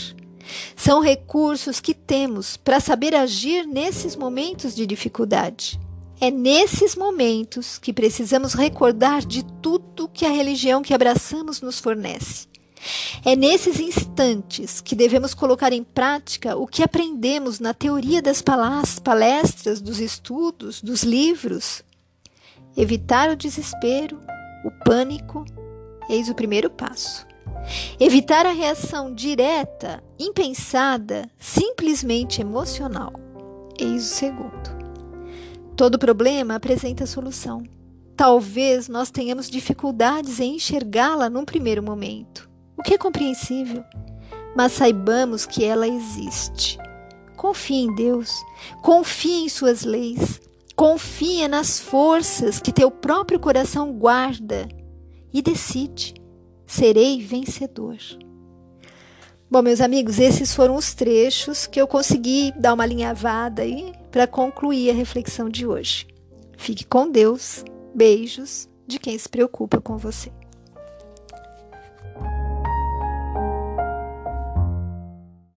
São 0.76 1.00
recursos 1.00 1.80
que 1.80 1.94
temos 1.94 2.58
para 2.58 2.78
saber 2.78 3.14
agir 3.14 3.66
nesses 3.66 4.14
momentos 4.14 4.74
de 4.74 4.84
dificuldade. 4.84 5.80
É 6.20 6.30
nesses 6.30 6.94
momentos 6.94 7.78
que 7.78 7.94
precisamos 7.94 8.52
recordar 8.52 9.24
de 9.24 9.42
tudo 9.62 10.06
que 10.06 10.26
a 10.26 10.30
religião 10.30 10.82
que 10.82 10.92
abraçamos 10.92 11.62
nos 11.62 11.80
fornece. 11.80 12.46
É 13.24 13.34
nesses 13.34 13.80
instantes 13.80 14.82
que 14.82 14.94
devemos 14.94 15.32
colocar 15.32 15.72
em 15.72 15.82
prática 15.82 16.56
o 16.56 16.66
que 16.66 16.82
aprendemos 16.82 17.58
na 17.58 17.72
teoria 17.72 18.20
das 18.20 18.42
palestras, 19.02 19.80
dos 19.80 19.98
estudos, 19.98 20.82
dos 20.82 21.02
livros. 21.02 21.82
Evitar 22.76 23.30
o 23.30 23.36
desespero, 23.36 24.20
o 24.64 24.70
pânico, 24.84 25.44
eis 26.08 26.28
o 26.28 26.34
primeiro 26.34 26.68
passo. 26.68 27.26
Evitar 27.98 28.44
a 28.44 28.52
reação 28.52 29.14
direta, 29.14 30.02
impensada, 30.18 31.30
simplesmente 31.38 32.42
emocional, 32.42 33.12
eis 33.78 34.04
o 34.04 34.14
segundo. 34.14 34.79
Todo 35.80 35.98
problema 35.98 36.56
apresenta 36.56 37.06
solução. 37.06 37.62
Talvez 38.14 38.86
nós 38.86 39.10
tenhamos 39.10 39.48
dificuldades 39.48 40.38
em 40.38 40.56
enxergá-la 40.56 41.30
num 41.30 41.42
primeiro 41.42 41.82
momento 41.82 42.50
o 42.76 42.82
que 42.82 42.92
é 42.92 42.98
compreensível, 42.98 43.82
mas 44.54 44.72
saibamos 44.72 45.46
que 45.46 45.64
ela 45.64 45.88
existe. 45.88 46.78
Confie 47.34 47.84
em 47.84 47.94
Deus, 47.94 48.30
confie 48.82 49.44
em 49.44 49.48
suas 49.48 49.82
leis, 49.82 50.38
confia 50.76 51.48
nas 51.48 51.80
forças 51.80 52.60
que 52.60 52.74
teu 52.74 52.90
próprio 52.90 53.40
coração 53.40 53.90
guarda 53.90 54.68
e 55.32 55.40
decide: 55.40 56.12
serei 56.66 57.22
vencedor. 57.22 57.96
Bom, 59.50 59.62
meus 59.62 59.80
amigos, 59.80 60.20
esses 60.20 60.54
foram 60.54 60.76
os 60.76 60.94
trechos 60.94 61.66
que 61.66 61.80
eu 61.80 61.88
consegui 61.88 62.52
dar 62.56 62.72
uma 62.72 62.84
alinhavada 62.84 63.62
aí 63.62 63.92
para 64.08 64.24
concluir 64.24 64.90
a 64.90 64.94
reflexão 64.94 65.48
de 65.48 65.66
hoje. 65.66 66.06
Fique 66.56 66.84
com 66.86 67.10
Deus. 67.10 67.64
Beijos 67.92 68.68
de 68.86 69.00
quem 69.00 69.18
se 69.18 69.28
preocupa 69.28 69.80
com 69.80 69.96
você. 69.96 70.30